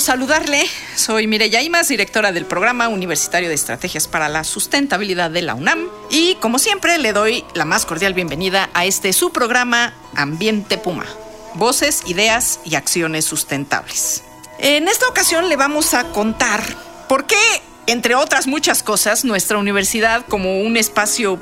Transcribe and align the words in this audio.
Saludarle. 0.00 0.66
Soy 0.96 1.26
Mireya 1.26 1.62
Imas, 1.62 1.88
directora 1.88 2.32
del 2.32 2.44
Programa 2.44 2.88
Universitario 2.88 3.48
de 3.48 3.54
Estrategias 3.54 4.08
para 4.08 4.28
la 4.28 4.42
Sustentabilidad 4.42 5.30
de 5.30 5.42
la 5.42 5.54
UNAM. 5.54 5.88
Y 6.10 6.34
como 6.36 6.58
siempre, 6.58 6.98
le 6.98 7.12
doy 7.12 7.44
la 7.54 7.64
más 7.64 7.86
cordial 7.86 8.12
bienvenida 8.12 8.68
a 8.74 8.84
este 8.84 9.12
su 9.12 9.30
programa 9.30 9.94
Ambiente 10.14 10.76
Puma. 10.76 11.06
Voces, 11.54 12.02
ideas 12.06 12.60
y 12.64 12.74
acciones 12.74 13.24
sustentables. 13.24 14.24
En 14.58 14.88
esta 14.88 15.08
ocasión 15.08 15.48
le 15.48 15.56
vamos 15.56 15.94
a 15.94 16.04
contar 16.10 16.62
por 17.08 17.26
qué, 17.26 17.38
entre 17.86 18.16
otras 18.16 18.46
muchas 18.46 18.82
cosas, 18.82 19.24
nuestra 19.24 19.56
universidad 19.56 20.26
como 20.26 20.60
un 20.60 20.76
espacio 20.76 21.40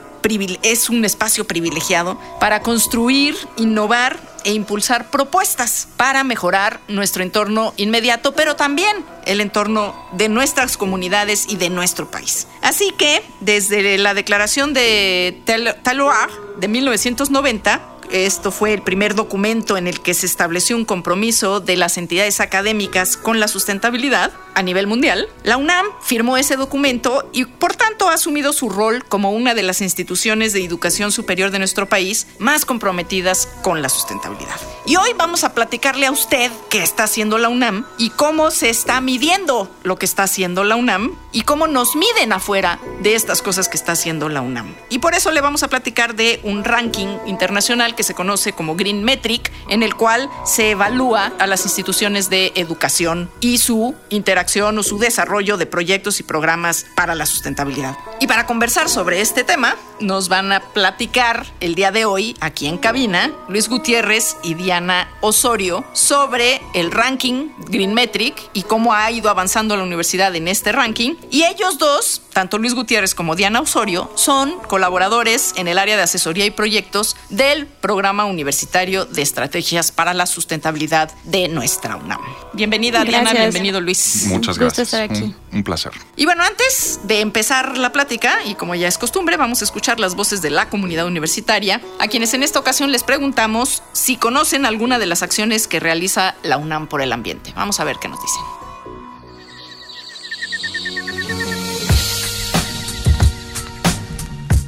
es 0.62 0.88
un 0.88 1.04
espacio 1.04 1.46
privilegiado 1.46 2.18
para 2.40 2.60
construir, 2.60 3.36
innovar 3.56 4.18
e 4.44 4.52
impulsar 4.52 5.10
propuestas 5.10 5.88
para 5.96 6.24
mejorar 6.24 6.80
nuestro 6.88 7.22
entorno 7.22 7.74
inmediato, 7.76 8.32
pero 8.32 8.56
también 8.56 9.04
el 9.26 9.40
entorno 9.40 9.94
de 10.12 10.28
nuestras 10.28 10.76
comunidades 10.76 11.46
y 11.48 11.56
de 11.56 11.70
nuestro 11.70 12.10
país. 12.10 12.46
Así 12.62 12.92
que, 12.96 13.22
desde 13.40 13.98
la 13.98 14.14
declaración 14.14 14.74
de 14.74 15.42
Taloir 15.82 16.30
de 16.58 16.68
1990, 16.68 17.80
esto 18.10 18.52
fue 18.52 18.74
el 18.74 18.82
primer 18.82 19.14
documento 19.14 19.76
en 19.76 19.86
el 19.86 20.00
que 20.00 20.14
se 20.14 20.26
estableció 20.26 20.76
un 20.76 20.84
compromiso 20.84 21.60
de 21.60 21.76
las 21.76 21.98
entidades 21.98 22.40
académicas 22.40 23.16
con 23.16 23.40
la 23.40 23.48
sustentabilidad 23.48 24.32
a 24.54 24.62
nivel 24.62 24.86
mundial. 24.86 25.28
La 25.42 25.56
UNAM 25.56 25.86
firmó 26.02 26.36
ese 26.36 26.56
documento 26.56 27.28
y 27.32 27.44
por 27.44 27.76
tanto 27.76 28.08
ha 28.08 28.14
asumido 28.14 28.52
su 28.52 28.68
rol 28.68 29.04
como 29.04 29.30
una 29.32 29.54
de 29.54 29.62
las 29.62 29.80
instituciones 29.80 30.52
de 30.52 30.64
educación 30.64 31.12
superior 31.12 31.50
de 31.50 31.58
nuestro 31.58 31.88
país 31.88 32.26
más 32.38 32.64
comprometidas 32.64 33.48
con 33.62 33.82
la 33.82 33.88
sustentabilidad. 33.88 34.56
Y 34.86 34.96
hoy 34.96 35.10
vamos 35.16 35.44
a 35.44 35.54
platicarle 35.54 36.06
a 36.06 36.12
usted 36.12 36.50
qué 36.68 36.82
está 36.82 37.04
haciendo 37.04 37.38
la 37.38 37.48
UNAM 37.48 37.86
y 37.98 38.10
cómo 38.10 38.50
se 38.50 38.68
está 38.70 39.00
midiendo 39.00 39.70
lo 39.82 39.96
que 39.96 40.06
está 40.06 40.24
haciendo 40.24 40.62
la 40.62 40.76
UNAM 40.76 41.16
y 41.32 41.42
cómo 41.42 41.66
nos 41.66 41.96
miden 41.96 42.32
afuera 42.32 42.78
de 43.00 43.14
estas 43.14 43.42
cosas 43.42 43.68
que 43.68 43.76
está 43.76 43.92
haciendo 43.92 44.28
la 44.28 44.42
UNAM. 44.42 44.74
Y 44.90 44.98
por 44.98 45.14
eso 45.14 45.32
le 45.32 45.40
vamos 45.40 45.62
a 45.62 45.68
platicar 45.68 46.14
de 46.14 46.40
un 46.44 46.64
ranking 46.64 47.16
internacional 47.26 47.94
que 47.94 48.02
se 48.02 48.14
conoce 48.14 48.52
como 48.52 48.76
Green 48.76 49.04
Metric, 49.04 49.50
en 49.68 49.82
el 49.82 49.94
cual 49.94 50.28
se 50.44 50.72
evalúa 50.72 51.32
a 51.38 51.46
las 51.46 51.64
instituciones 51.64 52.30
de 52.30 52.52
educación 52.54 53.30
y 53.40 53.58
su 53.58 53.94
interacción 54.10 54.43
o 54.62 54.82
su 54.82 54.98
desarrollo 54.98 55.56
de 55.56 55.66
proyectos 55.66 56.20
y 56.20 56.22
programas 56.22 56.86
para 56.94 57.14
la 57.14 57.26
sustentabilidad. 57.26 57.96
Y 58.20 58.26
para 58.26 58.46
conversar 58.46 58.88
sobre 58.88 59.20
este 59.20 59.42
tema, 59.42 59.76
nos 60.00 60.28
van 60.28 60.52
a 60.52 60.60
platicar 60.60 61.46
el 61.60 61.74
día 61.74 61.90
de 61.90 62.04
hoy 62.04 62.36
aquí 62.40 62.66
en 62.66 62.78
cabina 62.78 63.32
Luis 63.48 63.68
Gutiérrez 63.68 64.36
y 64.42 64.54
Diana 64.54 65.08
Osorio 65.20 65.84
sobre 65.92 66.60
el 66.74 66.90
ranking 66.90 67.48
Green 67.68 67.94
Metric 67.94 68.50
y 68.52 68.62
cómo 68.62 68.92
ha 68.92 69.10
ido 69.10 69.30
avanzando 69.30 69.76
la 69.76 69.82
universidad 69.82 70.34
en 70.36 70.48
este 70.48 70.72
ranking. 70.72 71.14
Y 71.30 71.44
ellos 71.44 71.78
dos, 71.78 72.22
tanto 72.34 72.58
Luis 72.58 72.74
Gutiérrez 72.74 73.14
como 73.14 73.36
Diana 73.36 73.60
Osorio, 73.60 74.10
son 74.16 74.58
colaboradores 74.66 75.54
en 75.56 75.68
el 75.68 75.78
área 75.78 75.96
de 75.96 76.02
asesoría 76.02 76.44
y 76.44 76.50
proyectos 76.50 77.16
del 77.30 77.66
Programa 77.66 78.26
Universitario 78.26 79.06
de 79.06 79.22
Estrategias 79.22 79.92
para 79.92 80.12
la 80.12 80.26
Sustentabilidad 80.26 81.10
de 81.24 81.48
nuestra 81.48 81.96
UNAM. 81.96 82.20
Bienvenida 82.52 83.04
Diana, 83.04 83.32
bienvenido 83.32 83.80
Luis. 83.80 84.26
Muchas 84.26 84.58
gracias. 84.58 84.92
Un, 84.92 85.34
un 85.52 85.64
placer. 85.64 85.92
Y 86.16 86.26
bueno, 86.26 86.42
antes 86.42 87.00
de 87.04 87.20
empezar 87.20 87.78
la 87.78 87.92
plática, 87.92 88.38
y 88.44 88.54
como 88.56 88.74
ya 88.74 88.88
es 88.88 88.98
costumbre, 88.98 89.36
vamos 89.36 89.62
a 89.62 89.64
escuchar 89.64 90.00
las 90.00 90.14
voces 90.14 90.42
de 90.42 90.50
la 90.50 90.68
comunidad 90.68 91.06
universitaria, 91.06 91.80
a 92.00 92.08
quienes 92.08 92.34
en 92.34 92.42
esta 92.42 92.58
ocasión 92.58 92.90
les 92.92 93.04
preguntamos 93.04 93.82
si 93.92 94.16
conocen 94.16 94.66
alguna 94.66 94.98
de 94.98 95.06
las 95.06 95.22
acciones 95.22 95.68
que 95.68 95.78
realiza 95.80 96.34
la 96.42 96.56
UNAM 96.56 96.88
por 96.88 97.00
el 97.00 97.12
ambiente. 97.12 97.52
Vamos 97.54 97.78
a 97.78 97.84
ver 97.84 97.96
qué 98.00 98.08
nos 98.08 98.20
dicen. 98.20 98.63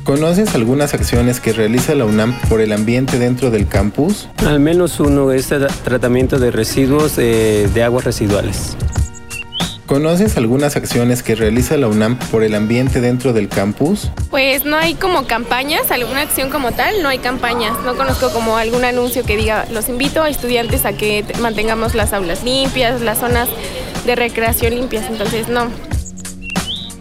¿Conoces 0.07 0.55
algunas 0.55 0.95
acciones 0.95 1.41
que 1.41 1.53
realiza 1.53 1.97
la 1.97 2.05
UNAM 2.05 2.33
por 2.49 2.61
el 2.61 2.71
ambiente 2.73 3.19
dentro 3.19 3.51
del 3.51 3.67
campus? 3.67 4.29
Al 4.47 4.61
menos 4.61 5.01
uno 5.01 5.33
es 5.33 5.51
el 5.51 5.67
tratamiento 5.67 6.39
de 6.39 6.53
residuos 6.53 7.19
eh, 7.19 7.69
de 7.75 7.83
aguas 7.83 8.05
residuales. 8.05 8.77
¿Conoces 9.87 10.37
algunas 10.37 10.77
acciones 10.77 11.25
que 11.25 11.35
realiza 11.35 11.77
la 11.77 11.89
UNAM 11.89 12.21
por 12.31 12.45
el 12.45 12.55
ambiente 12.55 13.01
dentro 13.01 13.33
del 13.33 13.49
campus? 13.49 14.13
Pues 14.31 14.65
no 14.65 14.77
hay 14.77 14.95
como 14.95 15.27
campañas, 15.27 15.91
alguna 15.91 16.21
acción 16.21 16.51
como 16.51 16.71
tal, 16.71 17.03
no 17.03 17.09
hay 17.09 17.19
campañas. 17.19 17.77
No 17.85 17.97
conozco 17.97 18.31
como 18.31 18.59
algún 18.59 18.85
anuncio 18.85 19.25
que 19.25 19.37
diga, 19.37 19.67
los 19.73 19.89
invito 19.89 20.23
a 20.23 20.29
estudiantes 20.29 20.85
a 20.85 20.93
que 20.93 21.25
mantengamos 21.41 21.97
las 21.97 22.13
aulas 22.13 22.45
limpias, 22.45 23.01
las 23.01 23.19
zonas 23.19 23.49
de 24.07 24.15
recreación 24.15 24.73
limpias, 24.73 25.07
entonces 25.11 25.49
no. 25.49 25.69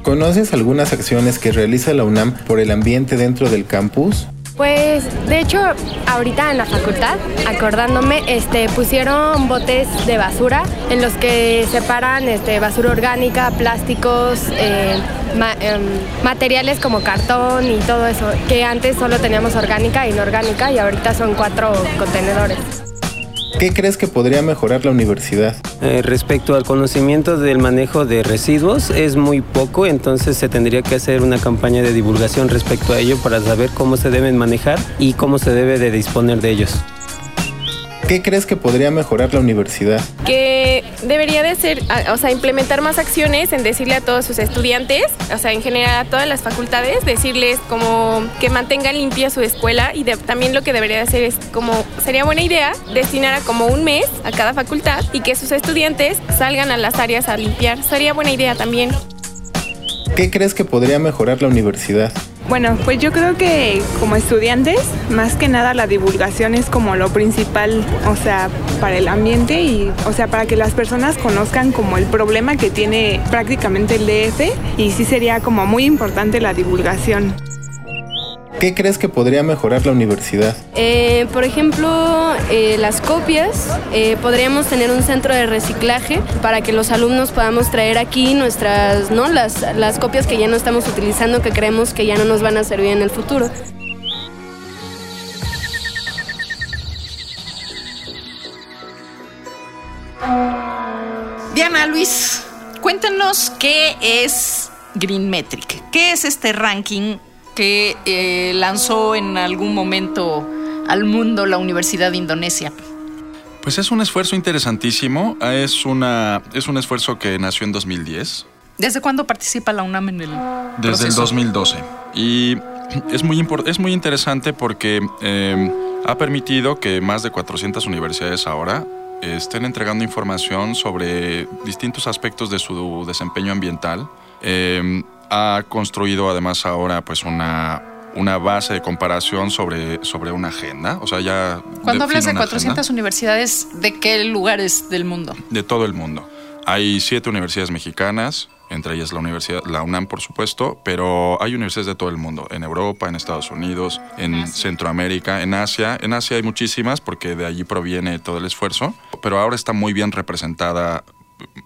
¿Conoces 0.05 0.53
algunas 0.53 0.93
acciones 0.93 1.39
que 1.39 1.51
realiza 1.51 1.91
la 1.95 2.03
UNAM 2.03 2.31
por 2.45 2.59
el 2.59 2.69
ambiente 2.69 3.17
dentro 3.17 3.49
del 3.49 3.65
campus? 3.65 4.27
Pues 4.55 5.03
de 5.27 5.39
hecho 5.39 5.59
ahorita 6.05 6.51
en 6.51 6.59
la 6.59 6.67
facultad, 6.67 7.17
acordándome, 7.47 8.21
este, 8.27 8.69
pusieron 8.69 9.47
botes 9.47 9.87
de 10.05 10.19
basura 10.19 10.61
en 10.91 11.01
los 11.01 11.13
que 11.13 11.65
separan 11.71 12.29
este, 12.29 12.59
basura 12.59 12.91
orgánica, 12.91 13.49
plásticos, 13.57 14.41
eh, 14.51 14.95
em, 15.59 15.81
materiales 16.23 16.79
como 16.79 17.01
cartón 17.01 17.65
y 17.65 17.79
todo 17.79 18.05
eso, 18.05 18.31
que 18.47 18.63
antes 18.63 18.97
solo 18.97 19.17
teníamos 19.17 19.55
orgánica 19.55 20.05
e 20.05 20.11
inorgánica 20.11 20.71
y 20.71 20.77
ahorita 20.77 21.15
son 21.15 21.33
cuatro 21.33 21.73
contenedores. 21.97 22.84
¿Qué 23.59 23.71
crees 23.71 23.95
que 23.95 24.07
podría 24.07 24.41
mejorar 24.41 24.83
la 24.83 24.91
universidad? 24.91 25.55
Eh, 25.81 26.01
respecto 26.01 26.55
al 26.55 26.63
conocimiento 26.63 27.37
del 27.37 27.57
manejo 27.57 28.05
de 28.05 28.21
residuos, 28.21 28.89
es 28.89 29.15
muy 29.15 29.39
poco, 29.41 29.85
entonces 29.85 30.35
se 30.35 30.49
tendría 30.49 30.81
que 30.81 30.95
hacer 30.95 31.21
una 31.21 31.37
campaña 31.37 31.81
de 31.81 31.93
divulgación 31.93 32.49
respecto 32.49 32.91
a 32.91 32.99
ello 32.99 33.17
para 33.23 33.39
saber 33.39 33.69
cómo 33.73 33.95
se 33.95 34.09
deben 34.09 34.37
manejar 34.37 34.77
y 34.99 35.13
cómo 35.13 35.39
se 35.39 35.51
debe 35.51 35.79
de 35.79 35.89
disponer 35.89 36.41
de 36.41 36.49
ellos. 36.49 36.83
¿Qué 38.07 38.21
crees 38.21 38.45
que 38.45 38.55
podría 38.55 38.91
mejorar 38.91 39.33
la 39.33 39.39
universidad? 39.39 39.99
Que 40.27 40.83
debería 41.01 41.41
de 41.41 41.55
ser, 41.55 41.81
o 42.11 42.17
sea, 42.17 42.29
implementar 42.29 42.81
más 42.81 42.99
acciones 42.99 43.51
en 43.51 43.63
decirle 43.63 43.95
a 43.95 44.01
todos 44.01 44.25
sus 44.25 44.37
estudiantes, 44.37 45.05
o 45.33 45.39
sea, 45.39 45.53
en 45.53 45.63
general 45.63 46.05
a 46.05 46.07
todas 46.07 46.27
las 46.27 46.41
facultades, 46.41 47.03
decirles 47.03 47.57
como 47.67 48.23
que 48.39 48.51
mantengan 48.51 48.95
limpia 48.95 49.31
su 49.31 49.41
escuela 49.41 49.91
y 49.95 50.03
también 50.03 50.53
lo 50.53 50.61
que 50.61 50.71
debería 50.71 50.97
de 50.97 51.03
hacer 51.03 51.23
es 51.23 51.35
como, 51.51 51.73
sería 52.03 52.23
buena 52.25 52.43
idea 52.43 52.73
destinar 52.93 53.33
a 53.33 53.39
como 53.39 53.65
un 53.65 53.83
mes 53.83 54.05
a 54.23 54.31
cada 54.31 54.53
facultad 54.53 55.03
y 55.11 55.21
que 55.21 55.35
sus 55.35 55.51
estudiantes 55.51 56.19
salgan 56.37 56.69
a 56.69 56.77
las 56.77 56.99
áreas 56.99 57.27
a 57.27 57.37
limpiar. 57.37 57.81
Sería 57.81 58.13
buena 58.13 58.31
idea 58.31 58.53
también. 58.53 58.91
¿Qué 60.15 60.29
crees 60.29 60.53
que 60.53 60.63
podría 60.63 60.99
mejorar 60.99 61.41
la 61.41 61.47
universidad? 61.47 62.11
Bueno, 62.47 62.77
pues 62.85 62.99
yo 62.99 63.11
creo 63.11 63.35
que 63.35 63.81
como 63.99 64.15
estudiantes, 64.15 64.79
más 65.09 65.35
que 65.35 65.47
nada 65.47 65.73
la 65.73 65.87
divulgación 65.87 66.53
es 66.53 66.67
como 66.67 66.95
lo 66.95 67.09
principal, 67.09 67.83
o 68.07 68.15
sea, 68.15 68.49
para 68.79 68.97
el 68.97 69.07
ambiente 69.07 69.63
y, 69.63 69.91
o 70.05 70.13
sea, 70.13 70.27
para 70.27 70.45
que 70.45 70.55
las 70.55 70.73
personas 70.73 71.17
conozcan 71.17 71.71
como 71.71 71.97
el 71.97 72.05
problema 72.05 72.55
que 72.55 72.69
tiene 72.69 73.19
prácticamente 73.31 73.95
el 73.95 74.05
DF 74.05 74.41
y 74.77 74.91
sí 74.91 75.05
sería 75.05 75.39
como 75.39 75.65
muy 75.65 75.85
importante 75.85 76.39
la 76.39 76.53
divulgación. 76.53 77.33
¿Qué 78.59 78.73
crees 78.73 78.97
que 78.97 79.09
podría 79.09 79.43
mejorar 79.43 79.85
la 79.85 79.91
universidad? 79.91 80.55
Eh, 80.75 81.27
por 81.33 81.43
ejemplo, 81.43 82.33
eh, 82.49 82.77
las 82.79 83.01
copias. 83.01 83.67
Eh, 83.91 84.17
podríamos 84.21 84.67
tener 84.67 84.91
un 84.91 85.03
centro 85.03 85.33
de 85.33 85.45
reciclaje 85.45 86.21
para 86.41 86.61
que 86.61 86.71
los 86.71 86.91
alumnos 86.91 87.31
podamos 87.31 87.69
traer 87.69 87.97
aquí 87.97 88.33
nuestras, 88.33 89.11
¿no? 89.11 89.27
Las, 89.27 89.61
las 89.75 89.99
copias 89.99 90.25
que 90.25 90.37
ya 90.37 90.47
no 90.47 90.55
estamos 90.55 90.87
utilizando, 90.87 91.41
que 91.41 91.51
creemos 91.51 91.93
que 91.93 92.05
ya 92.05 92.15
no 92.15 92.23
nos 92.23 92.41
van 92.41 92.55
a 92.55 92.63
servir 92.63 92.91
en 92.91 93.01
el 93.01 93.09
futuro. 93.09 93.49
Diana 101.53 101.87
Luis, 101.87 102.41
cuéntanos 102.81 103.51
qué 103.59 103.97
es 104.01 104.69
Green 104.95 105.29
Metric. 105.29 105.83
¿Qué 105.91 106.13
es 106.13 106.23
este 106.23 106.53
ranking 106.53 107.17
que 107.55 107.95
eh, 108.05 108.53
lanzó 108.53 109.15
en 109.15 109.37
algún 109.37 109.73
momento 109.73 110.47
al 110.87 111.05
mundo 111.05 111.45
la 111.45 111.57
Universidad 111.57 112.11
de 112.11 112.17
Indonesia? 112.17 112.71
Pues 113.63 113.79
es 113.79 113.89
un 113.89 114.01
esfuerzo 114.01 114.35
interesantísimo. 114.35 115.37
Es, 115.41 115.85
una, 115.85 116.43
es 116.53 116.67
un 116.67 116.77
esfuerzo 116.77 117.17
que 117.17 117.39
nació 117.39 117.65
en 117.65 117.71
2010. 117.71 118.45
¿Desde 118.77 119.01
cuándo 119.01 119.25
participa 119.25 119.73
la 119.73 119.83
UNAM 119.83 120.09
en 120.09 120.21
el 120.21 120.29
Desde 120.77 121.07
el 121.07 121.15
2012. 121.15 121.77
Y 122.13 122.57
es 123.11 123.23
muy, 123.23 123.47
es 123.65 123.79
muy 123.79 123.93
interesante 123.93 124.53
porque 124.53 125.01
eh, 125.21 125.71
ha 126.05 126.17
permitido 126.17 126.79
que 126.79 127.01
más 127.01 127.23
de 127.23 127.31
400 127.31 127.87
universidades 127.87 128.45
ahora 128.45 128.85
estén 129.21 129.65
entregando 129.65 130.03
información 130.03 130.75
sobre 130.75 131.47
distintos 131.65 132.05
aspectos 132.05 132.49
de 132.49 132.59
su 132.59 133.05
desempeño 133.07 133.51
ambiental. 133.51 134.07
Eh, 134.41 135.01
ha 135.29 135.63
construido 135.67 136.29
además 136.29 136.65
ahora 136.65 137.03
pues 137.03 137.23
una, 137.23 137.81
una 138.15 138.37
base 138.37 138.73
de 138.73 138.81
comparación 138.81 139.51
sobre, 139.51 140.03
sobre 140.03 140.31
una 140.31 140.47
agenda. 140.47 140.97
O 141.01 141.07
sea, 141.07 141.19
ya 141.19 141.61
Cuando 141.83 142.05
hablas 142.05 142.25
de 142.25 142.33
400 142.33 142.89
universidades, 142.89 143.67
¿de 143.81 143.99
qué 143.99 144.23
lugares 144.23 144.89
del 144.89 145.05
mundo? 145.05 145.35
De 145.49 145.63
todo 145.63 145.85
el 145.85 145.93
mundo. 145.93 146.27
Hay 146.65 146.99
siete 146.99 147.29
universidades 147.29 147.69
mexicanas, 147.69 148.49
entre 148.69 148.95
ellas 148.95 149.13
la 149.13 149.19
universidad, 149.19 149.63
la 149.65 149.83
UNAM 149.83 150.07
por 150.07 150.21
supuesto, 150.21 150.81
pero 150.83 151.41
hay 151.41 151.53
universidades 151.53 151.85
de 151.85 151.95
todo 151.95 152.09
el 152.09 152.17
mundo, 152.17 152.47
en 152.49 152.63
Europa, 152.63 153.07
en 153.07 153.15
Estados 153.15 153.51
Unidos, 153.51 154.01
en 154.17 154.47
Centroamérica, 154.47 155.43
en 155.43 155.53
Asia. 155.53 155.97
En 156.01 156.13
Asia 156.13 156.37
hay 156.37 156.43
muchísimas 156.43 157.01
porque 157.01 157.35
de 157.35 157.45
allí 157.45 157.63
proviene 157.63 158.17
todo 158.17 158.39
el 158.39 158.45
esfuerzo, 158.45 158.95
pero 159.21 159.39
ahora 159.39 159.55
está 159.55 159.73
muy 159.73 159.93
bien 159.93 160.11
representada 160.11 161.03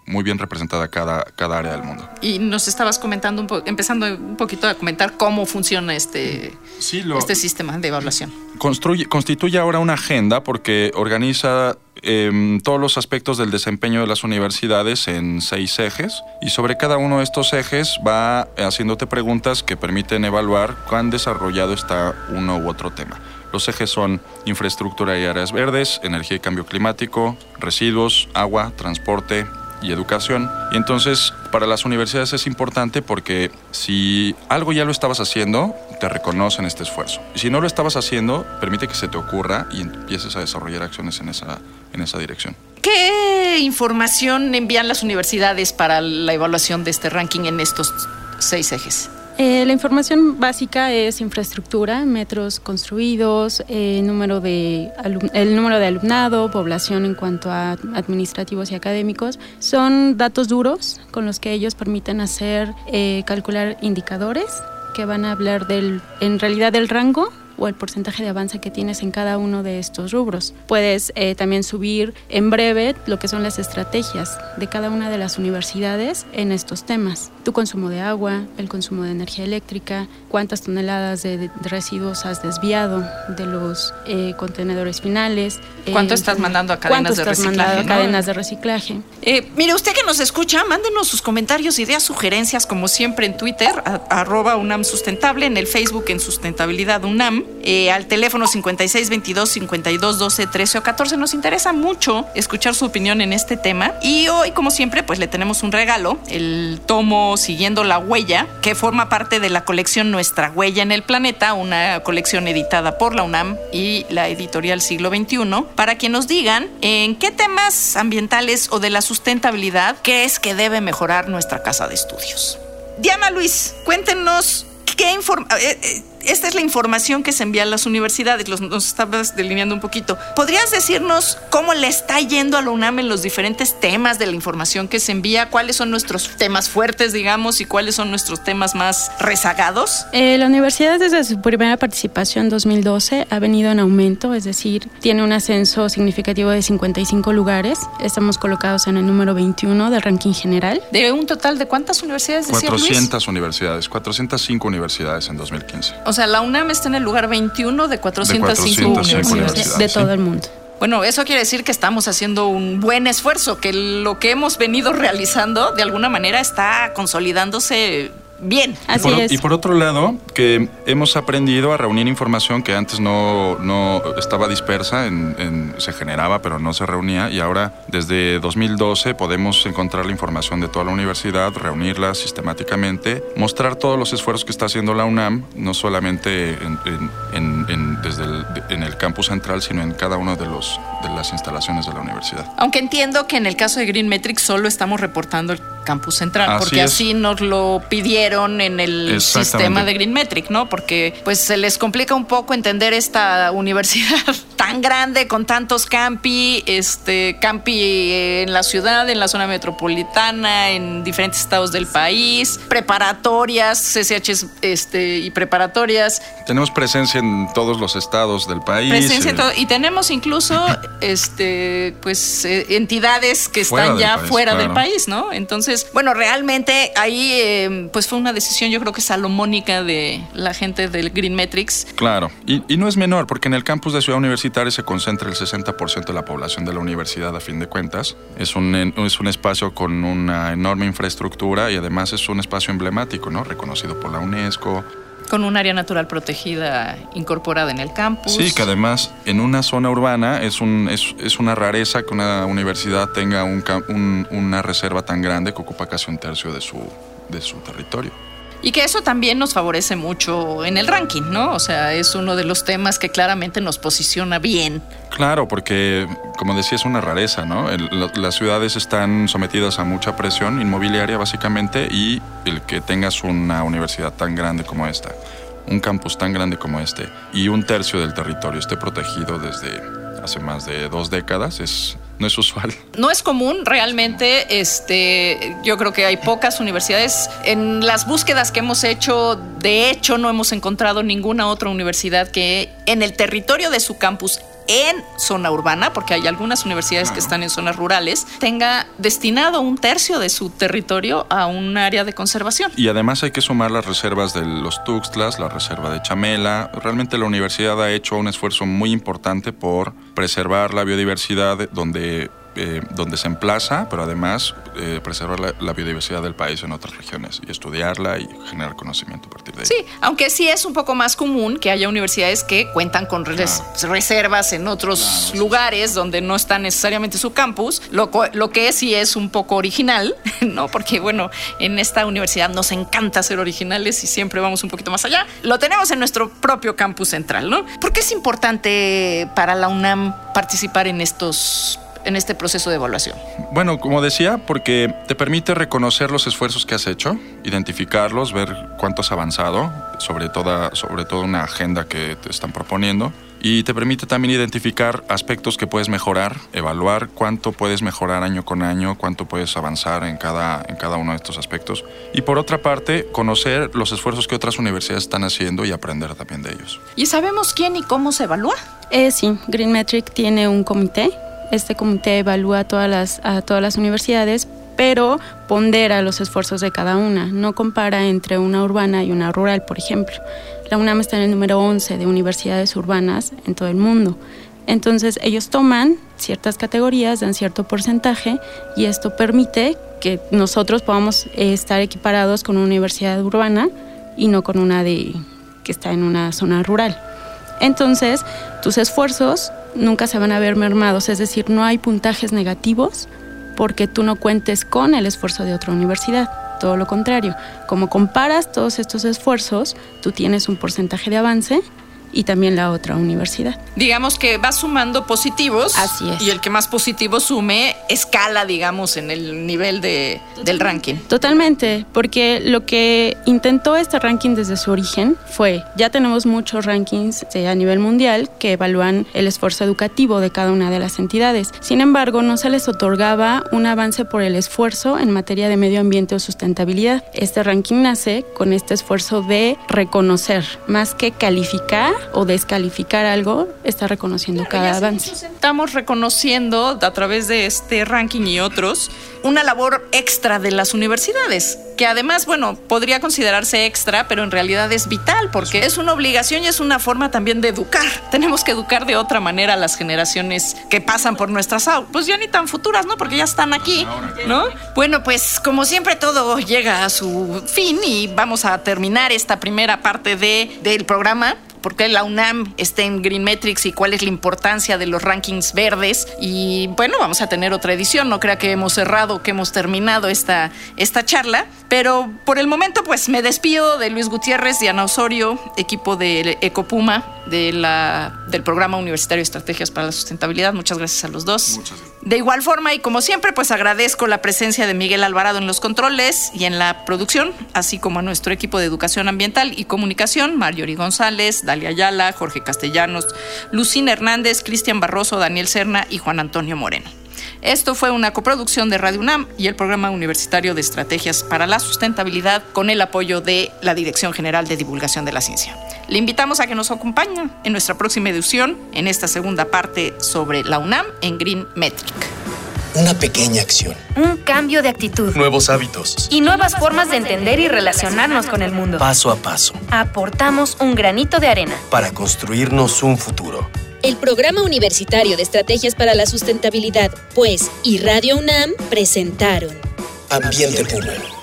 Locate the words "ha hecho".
307.83-308.15